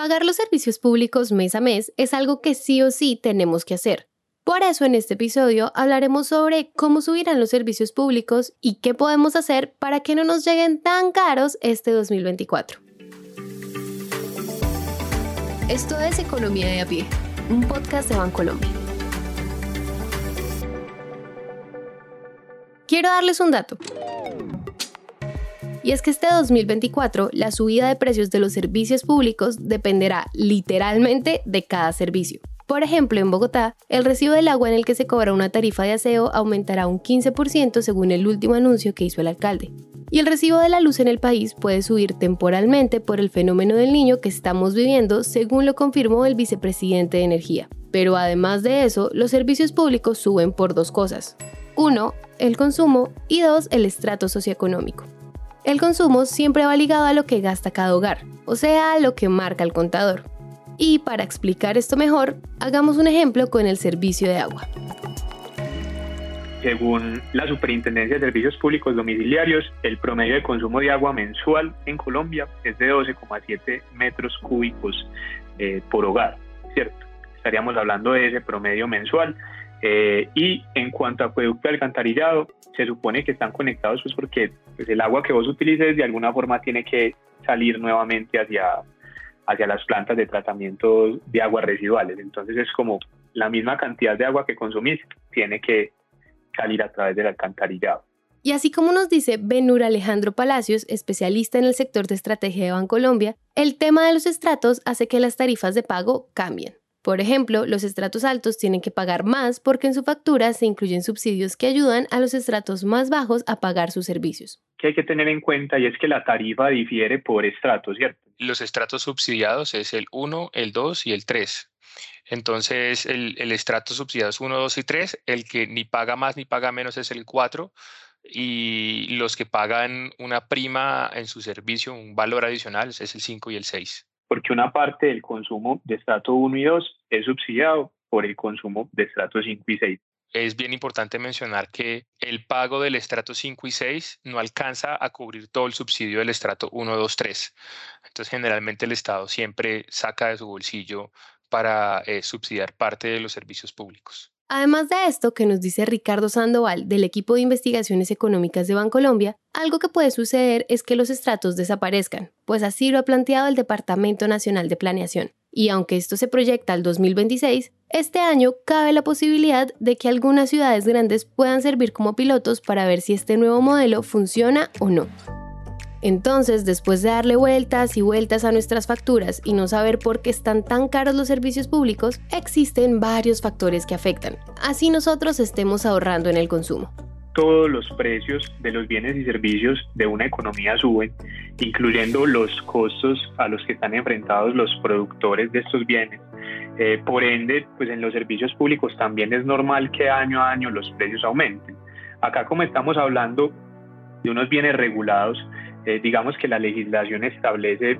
[0.00, 3.74] Pagar los servicios públicos mes a mes es algo que sí o sí tenemos que
[3.74, 4.08] hacer.
[4.44, 9.36] Por eso en este episodio hablaremos sobre cómo subirán los servicios públicos y qué podemos
[9.36, 12.80] hacer para que no nos lleguen tan caros este 2024.
[15.68, 17.06] Esto es Economía de a pie,
[17.50, 18.70] un podcast de Bancolombia.
[22.86, 23.76] Quiero darles un dato.
[25.82, 31.40] Y es que este 2024 la subida de precios de los servicios públicos dependerá literalmente
[31.44, 32.40] de cada servicio.
[32.66, 35.82] Por ejemplo, en Bogotá, el recibo del agua en el que se cobra una tarifa
[35.82, 39.72] de aseo aumentará un 15% según el último anuncio que hizo el alcalde.
[40.12, 43.74] Y el recibo de la luz en el país puede subir temporalmente por el fenómeno
[43.76, 47.68] del niño que estamos viviendo, según lo confirmó el vicepresidente de Energía.
[47.90, 51.36] Pero además de eso, los servicios públicos suben por dos cosas.
[51.76, 55.04] Uno, el consumo y dos, el estrato socioeconómico.
[55.62, 59.14] El consumo siempre va ligado a lo que gasta cada hogar, o sea, a lo
[59.14, 60.22] que marca el contador.
[60.78, 64.66] Y para explicar esto mejor, hagamos un ejemplo con el servicio de agua.
[66.62, 71.98] Según la Superintendencia de Servicios Públicos Domiciliarios, el promedio de consumo de agua mensual en
[71.98, 75.06] Colombia es de 12,7 metros cúbicos
[75.58, 76.36] eh, por hogar,
[76.72, 77.09] ¿cierto?
[77.40, 79.34] Estaríamos hablando de ese promedio mensual
[79.80, 84.52] eh, y en cuanto a acueducto y alcantarillado, se supone que están conectados pues porque
[84.76, 87.14] pues, el agua que vos utilices de alguna forma tiene que
[87.46, 88.82] salir nuevamente hacia,
[89.46, 92.18] hacia las plantas de tratamiento de aguas residuales.
[92.18, 92.98] Entonces es como
[93.32, 95.00] la misma cantidad de agua que consumís
[95.32, 95.92] tiene que
[96.54, 98.04] salir a través del alcantarillado.
[98.42, 102.72] Y así como nos dice Benur Alejandro Palacios, especialista en el sector de estrategia de
[102.72, 106.79] Bancolombia, el tema de los estratos hace que las tarifas de pago cambien.
[107.02, 111.02] Por ejemplo, los estratos altos tienen que pagar más porque en su factura se incluyen
[111.02, 114.62] subsidios que ayudan a los estratos más bajos a pagar sus servicios.
[114.76, 118.20] Que hay que tener en cuenta y es que la tarifa difiere por estrato, ¿cierto?
[118.36, 121.70] Los estratos subsidiados es el 1, el 2 y el 3.
[122.26, 125.22] Entonces, el, el estrato subsidiado es 1, 2 y 3.
[125.24, 127.72] El que ni paga más ni paga menos es el 4
[128.22, 133.50] y los que pagan una prima en su servicio, un valor adicional, es el 5
[133.52, 137.92] y el 6 porque una parte del consumo de estrato 1 y 2 es subsidiado
[138.08, 140.00] por el consumo de estrato 5 y 6.
[140.32, 145.10] Es bien importante mencionar que el pago del estrato 5 y 6 no alcanza a
[145.10, 147.54] cubrir todo el subsidio del estrato 1, 2, 3.
[148.06, 151.10] Entonces, generalmente el Estado siempre saca de su bolsillo
[151.48, 154.32] para eh, subsidiar parte de los servicios públicos.
[154.48, 159.36] Además de esto que nos dice Ricardo Sandoval del equipo de investigaciones económicas de Bancolombia,
[159.52, 163.54] algo que puede suceder es que los estratos desaparezcan, pues así lo ha planteado el
[163.54, 165.32] Departamento Nacional de Planeación.
[165.52, 170.48] Y aunque esto se proyecta al 2026, este año cabe la posibilidad de que algunas
[170.48, 175.08] ciudades grandes puedan servir como pilotos para ver si este nuevo modelo funciona o no.
[176.02, 180.30] Entonces, después de darle vueltas y vueltas a nuestras facturas y no saber por qué
[180.30, 184.38] están tan caros los servicios públicos, existen varios factores que afectan.
[184.62, 186.90] Así nosotros estemos ahorrando en el consumo.
[187.34, 191.12] Todos los precios de los bienes y servicios de una economía suben,
[191.60, 196.20] incluyendo los costos a los que están enfrentados los productores de estos bienes.
[196.78, 200.70] Eh, por ende, pues en los servicios públicos también es normal que año a año
[200.70, 201.76] los precios aumenten.
[202.20, 203.52] Acá como estamos hablando
[204.24, 205.38] de unos bienes regulados,
[205.86, 207.98] eh, digamos que la legislación establece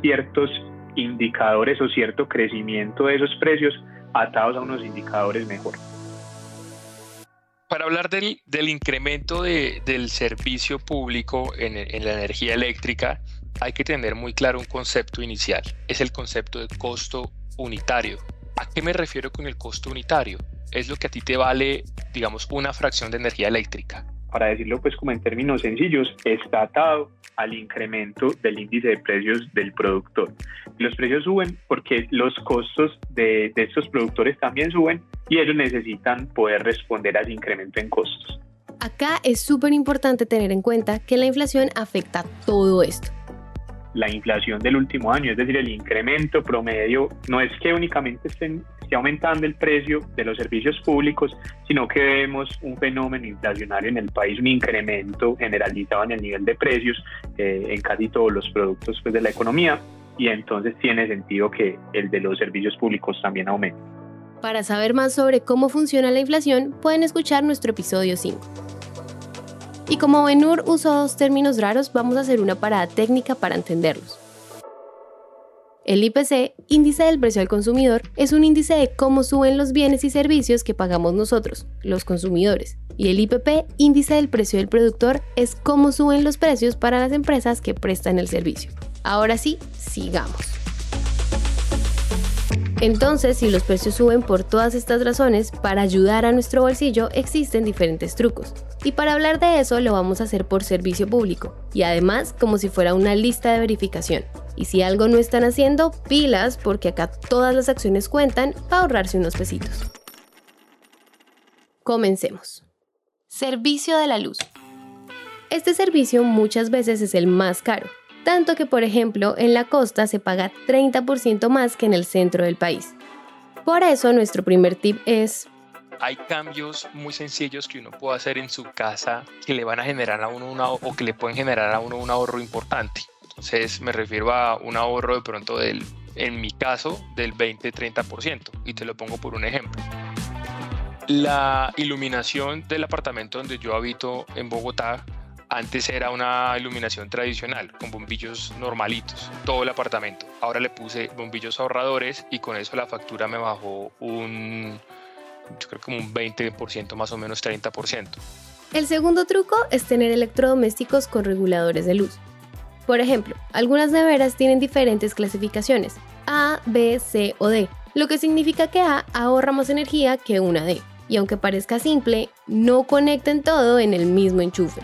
[0.00, 0.50] ciertos
[0.96, 3.74] indicadores o cierto crecimiento de esos precios
[4.12, 5.74] atados a unos indicadores mejor.
[7.68, 13.20] Para hablar del, del incremento de, del servicio público en, en la energía eléctrica,
[13.60, 15.62] hay que tener muy claro un concepto inicial.
[15.88, 18.18] Es el concepto de costo unitario.
[18.56, 20.38] ¿A qué me refiero con el costo unitario?
[20.70, 24.80] Es lo que a ti te vale, digamos, una fracción de energía eléctrica para decirlo
[24.80, 30.32] pues como en términos sencillos, está atado al incremento del índice de precios del productor.
[30.78, 36.26] Los precios suben porque los costos de, de estos productores también suben y ellos necesitan
[36.28, 38.40] poder responder a ese incremento en costos.
[38.80, 43.12] Acá es súper importante tener en cuenta que la inflación afecta todo esto
[43.94, 48.64] la inflación del último año, es decir, el incremento promedio, no es que únicamente estén,
[48.94, 51.36] esté aumentando el precio de los servicios públicos,
[51.66, 56.44] sino que vemos un fenómeno inflacionario en el país, un incremento generalizado en el nivel
[56.44, 57.02] de precios
[57.38, 59.80] eh, en casi todos los productos pues, de la economía
[60.16, 63.78] y entonces tiene sentido que el de los servicios públicos también aumente.
[64.40, 68.38] Para saber más sobre cómo funciona la inflación, pueden escuchar nuestro episodio 5.
[69.88, 74.23] Y como Benur usó dos términos raros, vamos a hacer una parada técnica para entenderlos.
[75.84, 80.02] El IPC, índice del precio al consumidor, es un índice de cómo suben los bienes
[80.02, 82.78] y servicios que pagamos nosotros, los consumidores.
[82.96, 87.12] Y el IPP, índice del precio del productor, es cómo suben los precios para las
[87.12, 88.70] empresas que prestan el servicio.
[89.02, 90.40] Ahora sí, sigamos.
[92.80, 97.62] Entonces, si los precios suben por todas estas razones, para ayudar a nuestro bolsillo existen
[97.62, 98.54] diferentes trucos.
[98.84, 102.56] Y para hablar de eso lo vamos a hacer por servicio público, y además como
[102.56, 104.24] si fuera una lista de verificación.
[104.56, 109.18] Y si algo no están haciendo, pilas, porque acá todas las acciones cuentan para ahorrarse
[109.18, 109.82] unos pesitos.
[111.82, 112.64] Comencemos.
[113.26, 114.38] Servicio de la luz.
[115.50, 117.88] Este servicio muchas veces es el más caro,
[118.24, 122.44] tanto que por ejemplo en la costa se paga 30% más que en el centro
[122.44, 122.94] del país.
[123.64, 125.48] Por eso nuestro primer tip es...
[126.00, 129.84] Hay cambios muy sencillos que uno puede hacer en su casa que le van a
[129.84, 133.02] generar a uno una, o que le pueden generar a uno un ahorro importante.
[133.36, 135.84] Entonces me refiero a un ahorro de pronto del,
[136.14, 138.50] en mi caso, del 20-30%.
[138.64, 139.82] Y te lo pongo por un ejemplo.
[141.08, 145.04] La iluminación del apartamento donde yo habito en Bogotá
[145.50, 150.26] antes era una iluminación tradicional, con bombillos normalitos, todo el apartamento.
[150.40, 154.80] Ahora le puse bombillos ahorradores y con eso la factura me bajó un,
[155.60, 158.08] yo creo como un 20%, más o menos 30%.
[158.72, 162.18] El segundo truco es tener electrodomésticos con reguladores de luz.
[162.86, 165.94] Por ejemplo, algunas neveras tienen diferentes clasificaciones,
[166.26, 170.64] A, B, C o D, lo que significa que A ahorra más energía que una
[170.64, 170.80] D.
[171.08, 174.80] Y aunque parezca simple, no conecten todo en el mismo enchufe.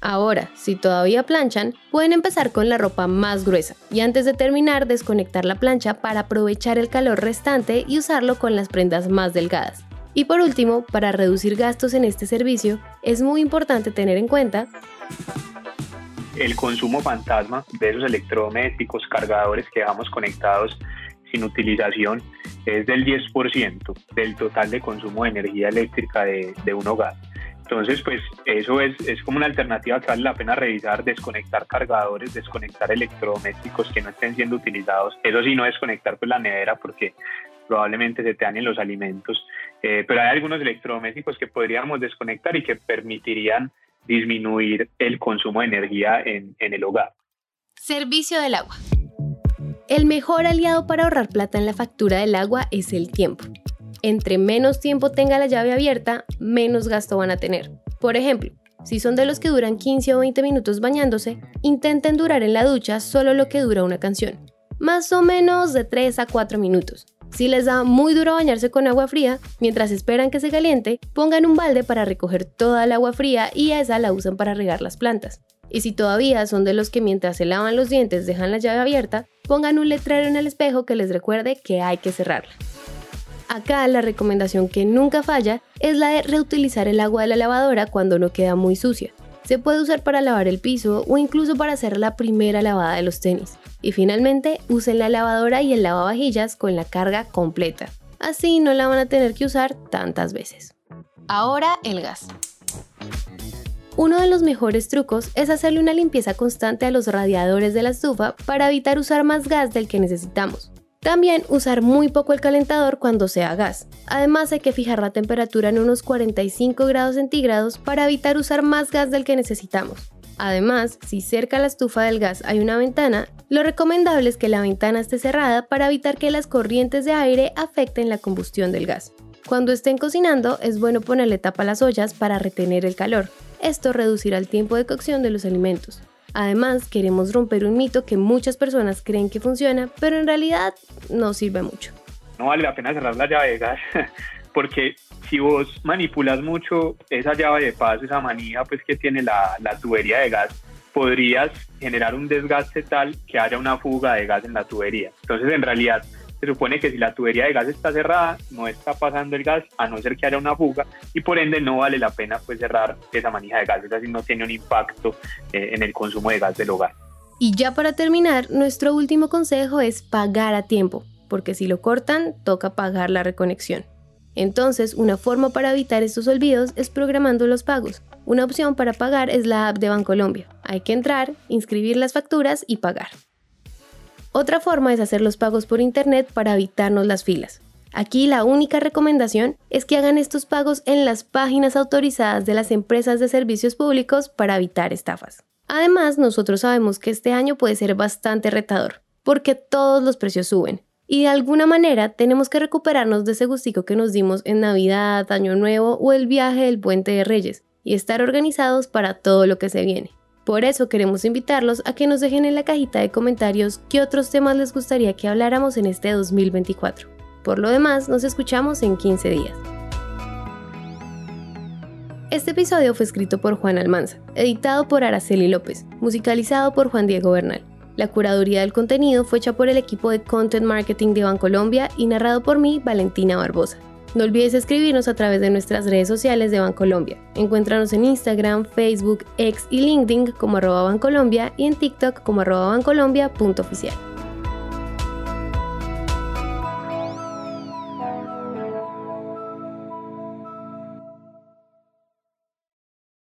[0.00, 4.88] Ahora, si todavía planchan, pueden empezar con la ropa más gruesa y antes de terminar
[4.88, 9.84] desconectar la plancha para aprovechar el calor restante y usarlo con las prendas más delgadas.
[10.12, 14.66] Y por último, para reducir gastos en este servicio, es muy importante tener en cuenta
[16.36, 20.78] el consumo fantasma de esos electrodomésticos, cargadores que dejamos conectados
[21.30, 22.22] sin utilización
[22.66, 27.14] es del 10% del total de consumo de energía eléctrica de, de un hogar.
[27.62, 32.34] Entonces, pues eso es, es, como una alternativa que vale la pena revisar, desconectar cargadores,
[32.34, 35.18] desconectar electrodomésticos que no estén siendo utilizados.
[35.22, 37.14] Eso sí, no desconectar pues la nevera porque
[37.66, 39.46] probablemente se te dañen los alimentos.
[39.82, 43.70] Eh, pero hay algunos electrodomésticos que podríamos desconectar y que permitirían
[44.06, 47.12] disminuir el consumo de energía en, el hogar.
[47.76, 48.76] Servicio del agua.
[49.88, 53.44] El mejor aliado para ahorrar plata en la factura del agua es el tiempo
[54.02, 57.70] entre menos tiempo tenga la llave abierta, menos gasto van a tener.
[58.00, 58.50] Por ejemplo,
[58.84, 62.64] si son de los que duran 15 o 20 minutos bañándose, intenten durar en la
[62.64, 67.06] ducha solo lo que dura una canción, más o menos de 3 a 4 minutos.
[67.34, 71.46] Si les da muy duro bañarse con agua fría, mientras esperan que se caliente, pongan
[71.46, 74.98] un balde para recoger toda el agua fría y esa la usan para regar las
[74.98, 75.40] plantas.
[75.70, 78.80] Y si todavía son de los que mientras se lavan los dientes dejan la llave
[78.80, 82.52] abierta, pongan un letrero en el espejo que les recuerde que hay que cerrarla.
[83.48, 87.86] Acá la recomendación que nunca falla es la de reutilizar el agua de la lavadora
[87.86, 89.12] cuando no queda muy sucia.
[89.44, 93.02] Se puede usar para lavar el piso o incluso para hacer la primera lavada de
[93.02, 93.58] los tenis.
[93.80, 97.88] Y finalmente, usen la lavadora y el lavavajillas con la carga completa.
[98.18, 100.74] Así no la van a tener que usar tantas veces.
[101.28, 102.28] Ahora el gas.
[103.96, 107.90] Uno de los mejores trucos es hacerle una limpieza constante a los radiadores de la
[107.90, 110.71] estufa para evitar usar más gas del que necesitamos.
[111.02, 113.88] También usar muy poco el calentador cuando sea gas.
[114.06, 118.92] Además hay que fijar la temperatura en unos 45 grados centígrados para evitar usar más
[118.92, 120.12] gas del que necesitamos.
[120.38, 124.48] Además, si cerca a la estufa del gas hay una ventana, lo recomendable es que
[124.48, 128.86] la ventana esté cerrada para evitar que las corrientes de aire afecten la combustión del
[128.86, 129.12] gas.
[129.48, 133.28] Cuando estén cocinando, es bueno ponerle tapa a las ollas para retener el calor.
[133.60, 136.00] Esto reducirá el tiempo de cocción de los alimentos.
[136.34, 140.74] Además, queremos romper un mito que muchas personas creen que funciona, pero en realidad
[141.10, 141.92] no sirve mucho.
[142.38, 143.78] No vale la pena cerrar la llave de gas,
[144.54, 144.96] porque
[145.28, 149.78] si vos manipulas mucho esa llave de paso, esa manija pues que tiene la, la
[149.78, 150.62] tubería de gas,
[150.92, 155.10] podrías generar un desgaste tal que haya una fuga de gas en la tubería.
[155.22, 156.04] Entonces, en realidad,
[156.42, 159.62] se supone que si la tubería de gas está cerrada, no está pasando el gas,
[159.78, 160.84] a no ser que haya una fuga,
[161.14, 164.08] y por ende no vale la pena pues cerrar esa manija de gas, es así
[164.08, 165.14] no tiene un impacto
[165.52, 166.94] eh, en el consumo de gas del hogar.
[167.38, 172.34] Y ya para terminar, nuestro último consejo es pagar a tiempo, porque si lo cortan,
[172.42, 173.84] toca pagar la reconexión.
[174.34, 178.02] Entonces, una forma para evitar estos olvidos es programando los pagos.
[178.24, 180.48] Una opción para pagar es la app de Bancolombia.
[180.64, 183.08] Hay que entrar, inscribir las facturas y pagar.
[184.32, 187.60] Otra forma es hacer los pagos por Internet para evitarnos las filas.
[187.92, 192.70] Aquí la única recomendación es que hagan estos pagos en las páginas autorizadas de las
[192.70, 195.44] empresas de servicios públicos para evitar estafas.
[195.68, 200.80] Además, nosotros sabemos que este año puede ser bastante retador, porque todos los precios suben.
[201.06, 205.30] Y de alguna manera tenemos que recuperarnos de ese gustico que nos dimos en Navidad,
[205.30, 209.58] Año Nuevo o el viaje del Puente de Reyes, y estar organizados para todo lo
[209.58, 210.10] que se viene.
[210.44, 214.28] Por eso queremos invitarlos a que nos dejen en la cajita de comentarios qué otros
[214.30, 217.08] temas les gustaría que habláramos en este 2024.
[217.44, 219.56] Por lo demás, nos escuchamos en 15 días.
[222.30, 227.30] Este episodio fue escrito por Juan Almanza, editado por Araceli López, musicalizado por Juan Diego
[227.32, 227.62] Bernal.
[227.94, 232.06] La curaduría del contenido fue hecha por el equipo de Content Marketing de Bancolombia y
[232.06, 233.76] narrado por mí, Valentina Barbosa.
[234.14, 237.18] No olvides escribirnos a través de nuestras redes sociales de Bancolombia.
[237.34, 242.68] Encuéntranos en Instagram, Facebook, X y LinkedIn como arroba Bancolombia y en TikTok como arroba
[242.68, 244.11] bancolombia.oficial.